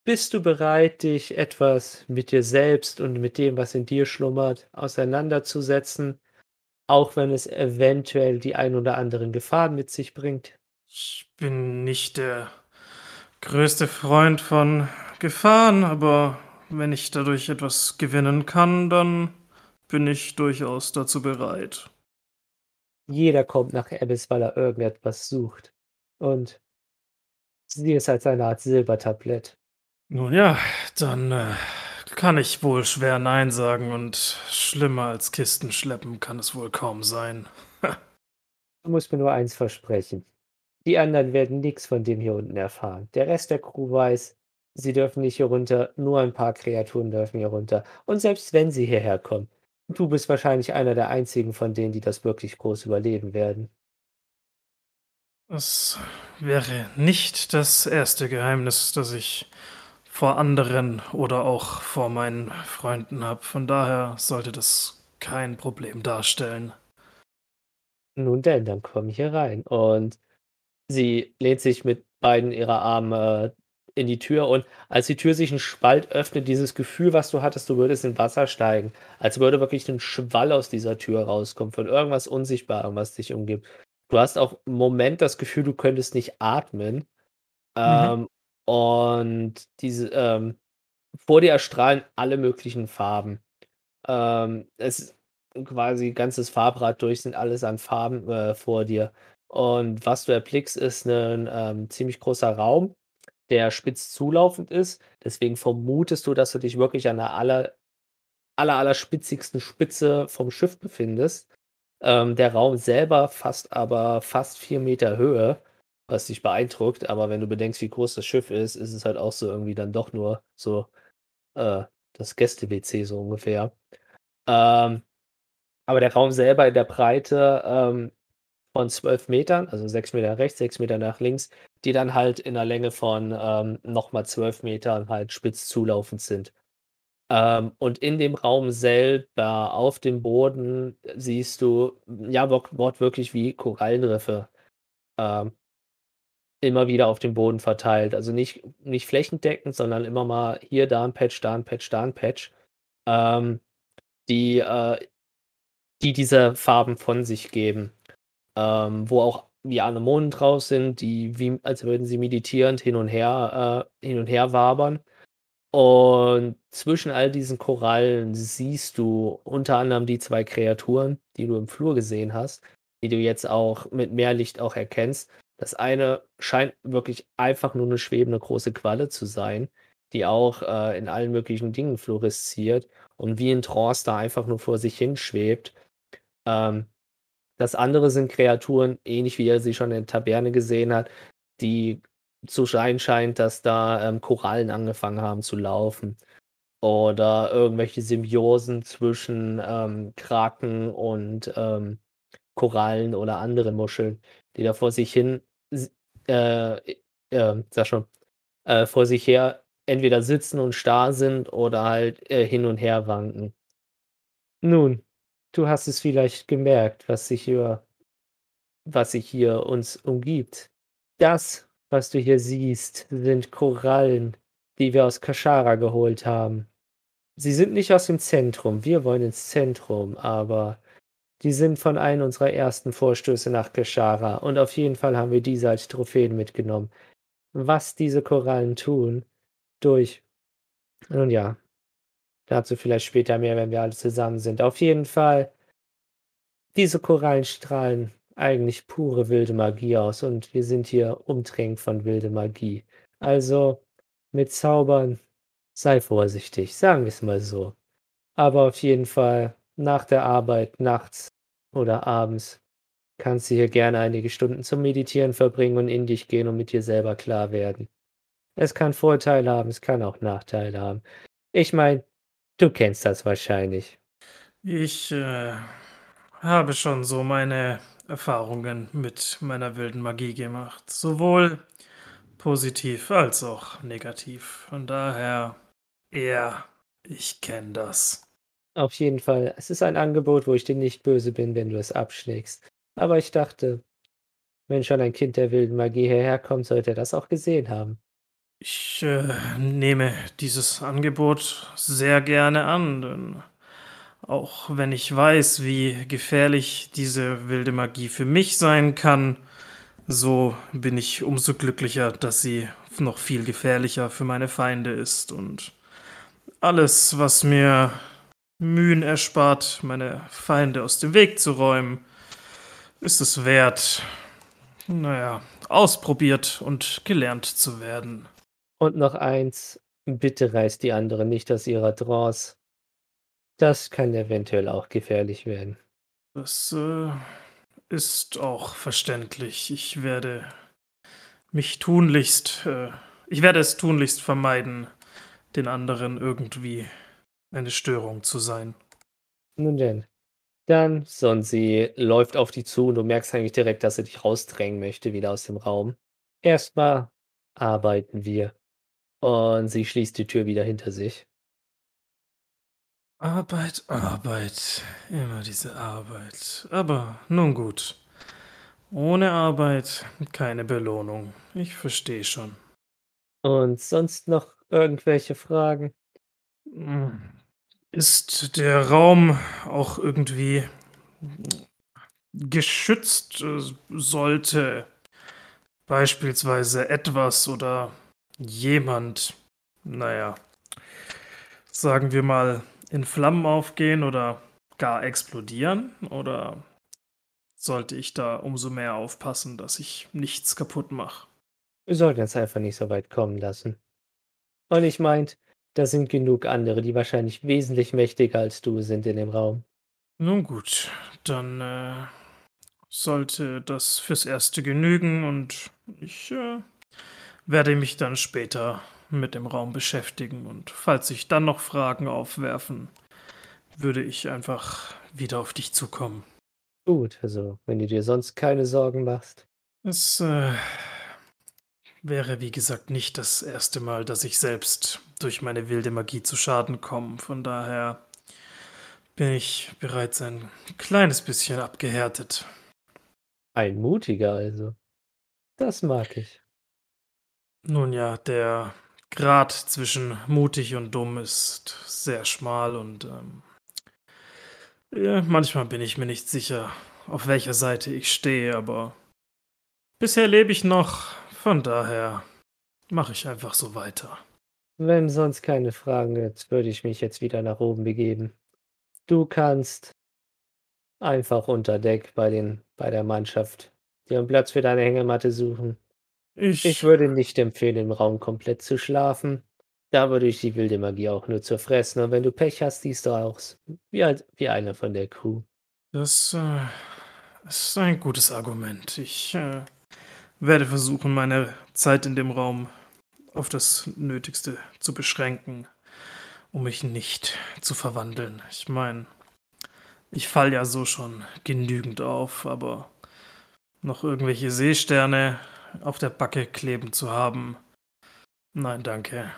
[0.05, 4.69] bist du bereit, dich etwas mit dir selbst und mit dem, was in dir schlummert,
[4.73, 6.21] auseinanderzusetzen,
[6.87, 10.59] auch wenn es eventuell die ein oder anderen Gefahren mit sich bringt?
[10.87, 12.51] Ich bin nicht der
[13.41, 19.33] größte Freund von Gefahren, aber wenn ich dadurch etwas gewinnen kann, dann
[19.95, 21.89] bin ich durchaus dazu bereit.
[23.07, 25.73] Jeder kommt nach Abyss, weil er irgendetwas sucht.
[26.19, 26.61] Und
[27.69, 29.57] sie ist als eine Art Silbertablett.
[30.09, 30.59] Nun ja,
[30.99, 31.53] dann äh,
[32.07, 34.17] kann ich wohl schwer Nein sagen und
[34.51, 37.47] schlimmer als Kisten schleppen kann es wohl kaum sein.
[38.83, 40.27] du musst mir nur eins versprechen.
[40.87, 43.09] Die anderen werden nichts von dem hier unten erfahren.
[43.15, 44.37] Der Rest der Crew weiß,
[44.75, 47.85] sie dürfen nicht hier runter, nur ein paar Kreaturen dürfen hier runter.
[48.07, 49.49] Und selbst wenn sie hierher kommen,
[49.89, 53.71] du bist wahrscheinlich einer der einzigen von denen, die das wirklich groß überleben werden.
[55.49, 55.99] Das
[56.41, 59.51] wäre nicht das erste Geheimnis, das ich
[60.09, 63.43] vor anderen oder auch vor meinen Freunden habe.
[63.43, 66.73] Von daher sollte das kein Problem darstellen.
[68.17, 69.63] Nun denn, dann komm hier rein.
[69.63, 70.19] Und
[70.89, 73.57] Sie lehnt sich mit beiden ihrer Arme
[73.95, 77.43] in die Tür und als die Tür sich ein Spalt öffnet, dieses Gefühl, was du
[77.43, 81.73] hattest, du würdest in Wasser steigen, als würde wirklich ein Schwall aus dieser Tür rauskommen,
[81.73, 83.67] von irgendwas Unsichtbarem, was dich umgibt.
[84.09, 86.97] Du hast auch im Moment das Gefühl, du könntest nicht atmen.
[86.97, 87.05] Mhm.
[87.77, 88.29] Ähm,
[88.67, 90.59] und diese, ähm,
[91.27, 93.41] vor dir erstrahlen alle möglichen Farben.
[94.09, 95.19] Ähm, es ist
[95.65, 99.13] quasi ganzes Farbrad durch, sind alles an Farben äh, vor dir.
[99.49, 102.95] Und was du erblickst, ist ein ähm, ziemlich großer Raum,
[103.51, 105.03] der spitz zulaufend ist.
[105.23, 107.75] Deswegen vermutest du, dass du dich wirklich an der aller,
[108.57, 111.51] aller, aller spitzigsten Spitze vom Schiff befindest.
[112.03, 115.63] Ähm, der Raum selber fasst aber fast vier Meter Höhe,
[116.09, 117.09] was dich beeindruckt.
[117.09, 119.75] Aber wenn du bedenkst, wie groß das Schiff ist, ist es halt auch so irgendwie
[119.75, 120.87] dann doch nur so
[121.55, 123.73] äh, das Gäste-WC so ungefähr.
[124.49, 125.03] Ähm,
[125.87, 128.13] aber der Raum selber in der Breite ähm,
[128.77, 131.51] von 12 Metern, also 6 Meter rechts, 6 Meter nach links,
[131.85, 136.53] die dann halt in der Länge von ähm, nochmal 12 Metern halt spitz zulaufend sind.
[137.31, 144.49] Ähm, und in dem Raum selber auf dem Boden siehst du, ja, wortwörtlich wie Korallenriffe
[145.19, 145.53] ähm,
[146.61, 148.15] immer wieder auf dem Boden verteilt.
[148.15, 152.03] Also nicht, nicht flächendeckend, sondern immer mal hier, da ein Patch, da ein Patch, da
[152.03, 152.53] ein Patch.
[153.07, 153.61] Ähm,
[154.29, 155.07] die, äh,
[156.03, 157.93] die diese Farben von sich geben.
[158.57, 163.09] Ähm, wo auch wie Anemonen drauf sind, die wie als würden sie meditierend hin und
[163.09, 165.01] her, äh, hin und her wabern.
[165.73, 171.67] Und zwischen all diesen Korallen siehst du unter anderem die zwei Kreaturen, die du im
[171.67, 172.63] Flur gesehen hast,
[173.03, 175.31] die du jetzt auch mit mehr Licht auch erkennst.
[175.57, 179.69] Das eine scheint wirklich einfach nur eine schwebende große Qualle zu sein,
[180.13, 184.61] die auch äh, in allen möglichen Dingen fluoresziert und wie in Trance da einfach nur
[184.61, 185.75] vor sich hin schwebt.
[186.47, 186.87] Ähm,
[187.57, 191.11] das andere sind Kreaturen, ähnlich wie er sie schon in der Taverne gesehen hat,
[191.61, 192.03] die
[192.47, 196.17] zu sein scheint, dass da ähm, Korallen angefangen haben zu laufen.
[196.83, 201.99] Oder irgendwelche Symbiosen zwischen ähm, Kraken und ähm,
[202.55, 204.21] Korallen oder anderen Muscheln,
[204.57, 205.41] die da vor sich hin,
[206.29, 206.77] äh,
[207.31, 208.07] äh, sag schon,
[208.65, 213.07] äh, vor sich her entweder sitzen und starr sind oder halt äh, hin und her
[213.07, 213.55] wanken.
[214.63, 215.03] Nun,
[215.55, 217.87] du hast es vielleicht gemerkt, was sich hier,
[218.85, 220.71] was sich hier uns umgibt.
[221.19, 224.37] Das, was du hier siehst, sind Korallen,
[224.79, 226.69] die wir aus Kashara geholt haben.
[227.37, 230.79] Sie sind nicht aus dem Zentrum, wir wollen ins Zentrum, aber
[231.43, 235.41] die sind von einem unserer ersten Vorstöße nach Kashara und auf jeden Fall haben wir
[235.41, 236.91] diese als Trophäen mitgenommen.
[237.53, 239.25] Was diese Korallen tun,
[239.81, 240.23] durch.
[241.09, 241.57] Nun ja,
[242.47, 244.63] dazu vielleicht später mehr, wenn wir alle zusammen sind.
[244.63, 245.53] Auf jeden Fall,
[246.77, 252.31] diese Korallen strahlen eigentlich pure wilde Magie aus und wir sind hier umtränkt von wilde
[252.31, 252.85] Magie.
[253.21, 253.83] Also
[254.33, 255.21] mit Zaubern
[255.75, 257.75] sei vorsichtig, sagen wir es mal so.
[258.37, 261.33] Aber auf jeden Fall nach der Arbeit, nachts
[261.75, 262.61] oder abends,
[263.19, 266.73] kannst du hier gerne einige Stunden zum Meditieren verbringen und in dich gehen und mit
[266.73, 267.89] dir selber klar werden.
[268.57, 271.03] Es kann Vorteile haben, es kann auch Nachteile haben.
[271.53, 272.05] Ich meine,
[272.59, 273.99] du kennst das wahrscheinlich.
[274.63, 275.55] Ich äh,
[276.41, 280.89] habe schon so meine Erfahrungen mit meiner wilden Magie gemacht.
[280.91, 281.59] Sowohl
[282.39, 284.67] positiv als auch negativ.
[284.69, 285.57] Von daher,
[286.13, 286.65] ja,
[287.03, 288.23] ich kenne das.
[288.75, 289.55] Auf jeden Fall.
[289.57, 292.67] Es ist ein Angebot, wo ich dir nicht böse bin, wenn du es abschlägst.
[292.97, 293.83] Aber ich dachte,
[294.69, 297.99] wenn schon ein Kind der wilden Magie hierher kommt, sollte er das auch gesehen haben.
[298.59, 303.43] Ich äh, nehme dieses Angebot sehr gerne an, denn
[304.23, 309.37] auch wenn ich weiß, wie gefährlich diese wilde Magie für mich sein kann,
[310.07, 315.73] so bin ich umso glücklicher, dass sie noch viel gefährlicher für meine Feinde ist und
[316.61, 317.93] alles, was mir
[318.59, 322.05] Mühen erspart, meine Feinde aus dem Weg zu räumen,
[323.01, 324.03] ist es wert,
[324.87, 328.27] naja, ausprobiert und gelernt zu werden.
[328.85, 332.57] Und noch eins, bitte reißt die andere nicht aus ihrer Trance.
[333.57, 335.79] Das kann eventuell auch gefährlich werden.
[336.35, 337.11] Das äh,
[337.89, 339.71] ist auch verständlich.
[339.71, 340.47] Ich werde
[341.51, 342.91] mich tunlichst, äh,
[343.27, 344.87] ich werde es tunlichst vermeiden,
[345.57, 346.87] den anderen irgendwie
[347.53, 348.75] eine Störung zu sein.
[349.57, 350.05] Nun denn.
[350.67, 354.79] Dann, Sonsi läuft auf die zu und du merkst eigentlich direkt, dass er dich rausdrängen
[354.79, 355.97] möchte, wieder aus dem Raum.
[356.43, 357.09] Erstmal
[357.55, 358.53] arbeiten wir.
[359.25, 361.27] Und sie schließt die Tür wieder hinter sich.
[363.19, 366.69] Arbeit, Arbeit, immer diese Arbeit.
[366.71, 367.99] Aber nun gut.
[368.91, 371.33] Ohne Arbeit keine Belohnung.
[371.55, 372.55] Ich verstehe schon.
[373.41, 375.95] Und sonst noch irgendwelche Fragen?
[376.71, 377.23] Hm.
[377.93, 380.69] Ist der Raum auch irgendwie
[382.35, 383.41] geschützt?
[383.41, 384.87] Äh, sollte
[385.87, 387.91] beispielsweise etwas oder
[388.39, 389.35] jemand,
[389.85, 390.35] naja,
[391.71, 394.41] sagen wir mal, in Flammen aufgehen oder
[394.79, 395.95] gar explodieren?
[396.11, 396.63] Oder
[397.57, 401.27] sollte ich da umso mehr aufpassen, dass ich nichts kaputt mache?
[401.87, 403.77] Wir sollten es einfach nicht so weit kommen lassen.
[404.69, 405.39] Und ich meint,
[405.75, 409.65] da sind genug andere, die wahrscheinlich wesentlich mächtiger als du sind in dem Raum.
[410.19, 410.91] Nun gut,
[411.25, 412.07] dann äh,
[412.89, 415.71] sollte das fürs Erste genügen und
[416.01, 416.61] ich äh,
[417.47, 422.89] werde mich dann später mit dem Raum beschäftigen und falls sich dann noch Fragen aufwerfen,
[423.77, 426.25] würde ich einfach wieder auf dich zukommen.
[426.87, 429.47] Gut, also wenn du dir sonst keine Sorgen machst.
[429.83, 430.53] Es äh,
[432.03, 436.37] wäre, wie gesagt, nicht das erste Mal, dass ich selbst durch meine wilde Magie zu
[436.37, 437.19] Schaden komme.
[437.19, 438.07] Von daher
[439.17, 442.45] bin ich bereits ein kleines bisschen abgehärtet.
[443.55, 444.75] Ein mutiger also.
[445.57, 446.44] Das mag ich.
[447.67, 448.75] Nun ja, der
[449.11, 453.43] Grad zwischen mutig und dumm ist sehr schmal und ähm,
[454.95, 456.71] ja, manchmal bin ich mir nicht sicher,
[457.07, 458.95] auf welcher Seite ich stehe, aber
[459.99, 462.23] bisher lebe ich noch, von daher
[462.91, 464.19] mache ich einfach so weiter.
[464.77, 468.33] Wenn sonst keine Fragen gibt, würde ich mich jetzt wieder nach oben begeben.
[469.07, 469.93] Du kannst
[471.01, 473.73] einfach unter Deck bei den bei der Mannschaft
[474.09, 475.79] dir einen Platz für deine Hängematte suchen.
[476.37, 479.43] Ich Ich würde nicht empfehlen, im Raum komplett zu schlafen.
[479.91, 483.07] Da würde ich die wilde Magie auch nur zerfressen und wenn du Pech hast, siehst
[483.07, 484.05] du aus wie
[484.37, 485.43] wie einer von der Crew.
[485.93, 486.59] Das, äh,
[487.47, 488.99] ist ein gutes Argument.
[488.99, 489.63] Ich, äh,
[490.41, 492.69] werde versuchen, meine Zeit in dem Raum
[493.35, 495.67] auf das Nötigste zu beschränken,
[496.53, 498.43] um mich nicht zu verwandeln.
[498.51, 499.07] Ich meine,
[500.11, 502.91] ich falle ja so schon genügend auf, aber
[503.83, 505.39] noch irgendwelche Seesterne
[505.83, 507.57] auf der Backe kleben zu haben.
[508.53, 509.33] Nein, danke.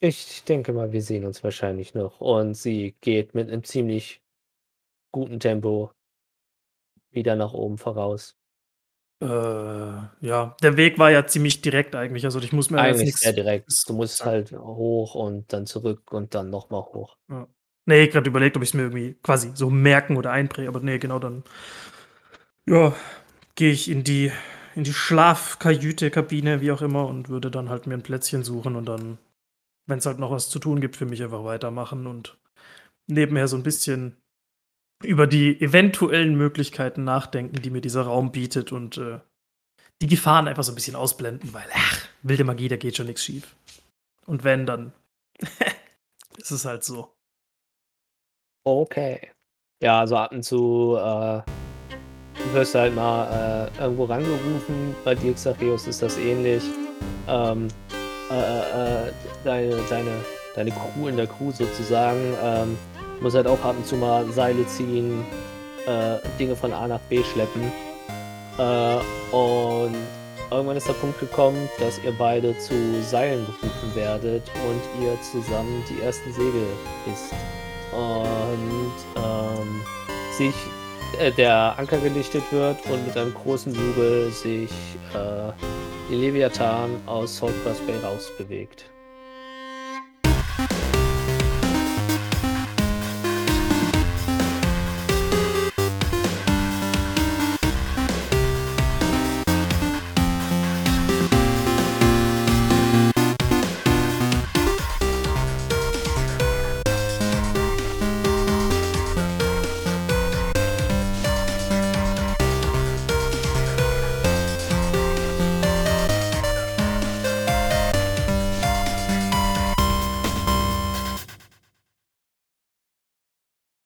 [0.00, 2.20] Ich denke mal, wir sehen uns wahrscheinlich noch.
[2.20, 4.20] Und sie geht mit einem ziemlich
[5.12, 5.90] guten Tempo
[7.10, 8.36] wieder nach oben voraus.
[9.22, 12.26] Äh, ja, der Weg war ja ziemlich direkt eigentlich.
[12.26, 13.20] Also ich muss mir eigentlich nichts.
[13.20, 13.70] Sehr direkt.
[13.88, 17.16] Du musst halt hoch und dann zurück und dann nochmal hoch.
[17.30, 17.48] Ja.
[17.86, 20.98] Nee, gerade überlegt, ob ich es mir irgendwie quasi so merken oder einpräge, aber nee,
[20.98, 21.44] genau dann.
[22.68, 22.94] Ja,
[23.54, 24.32] gehe ich in die
[24.76, 28.76] in die Schlafkajüte, Kabine, wie auch immer, und würde dann halt mir ein Plätzchen suchen
[28.76, 29.16] und dann,
[29.86, 32.36] wenn es halt noch was zu tun gibt, für mich einfach weitermachen und
[33.06, 34.16] nebenher so ein bisschen
[35.02, 39.20] über die eventuellen Möglichkeiten nachdenken, die mir dieser Raum bietet und äh,
[40.02, 43.24] die Gefahren einfach so ein bisschen ausblenden, weil, ach, wilde Magie, da geht schon nichts
[43.24, 43.56] schief.
[44.26, 44.92] Und wenn, dann
[46.36, 47.14] ist es halt so.
[48.64, 49.30] Okay.
[49.82, 51.42] Ja, also ab und zu äh,
[52.52, 54.94] wirst halt mal äh, irgendwo rangerufen.
[55.04, 56.62] Bei dir, Xachios, ist das ähnlich.
[57.28, 57.68] Ähm,
[58.30, 59.12] äh, äh, äh,
[59.44, 60.10] deine, deine,
[60.54, 62.76] deine Crew in der Crew sozusagen ähm,
[63.20, 65.24] muss halt auch ab und zu mal Seile ziehen,
[65.86, 67.72] äh, Dinge von A nach B schleppen.
[68.58, 69.94] Äh, und
[70.50, 75.84] irgendwann ist der Punkt gekommen, dass ihr beide zu Seilen gerufen werdet und ihr zusammen
[75.88, 76.66] die ersten Segel
[77.12, 77.32] isst.
[77.92, 79.82] Und ähm,
[80.32, 80.54] sich
[81.18, 84.70] äh, der Anker gelichtet wird und mit einem großen Jubel sich
[85.14, 85.52] äh,
[86.10, 88.86] die Leviathan aus Saltgrass Bay rausbewegt.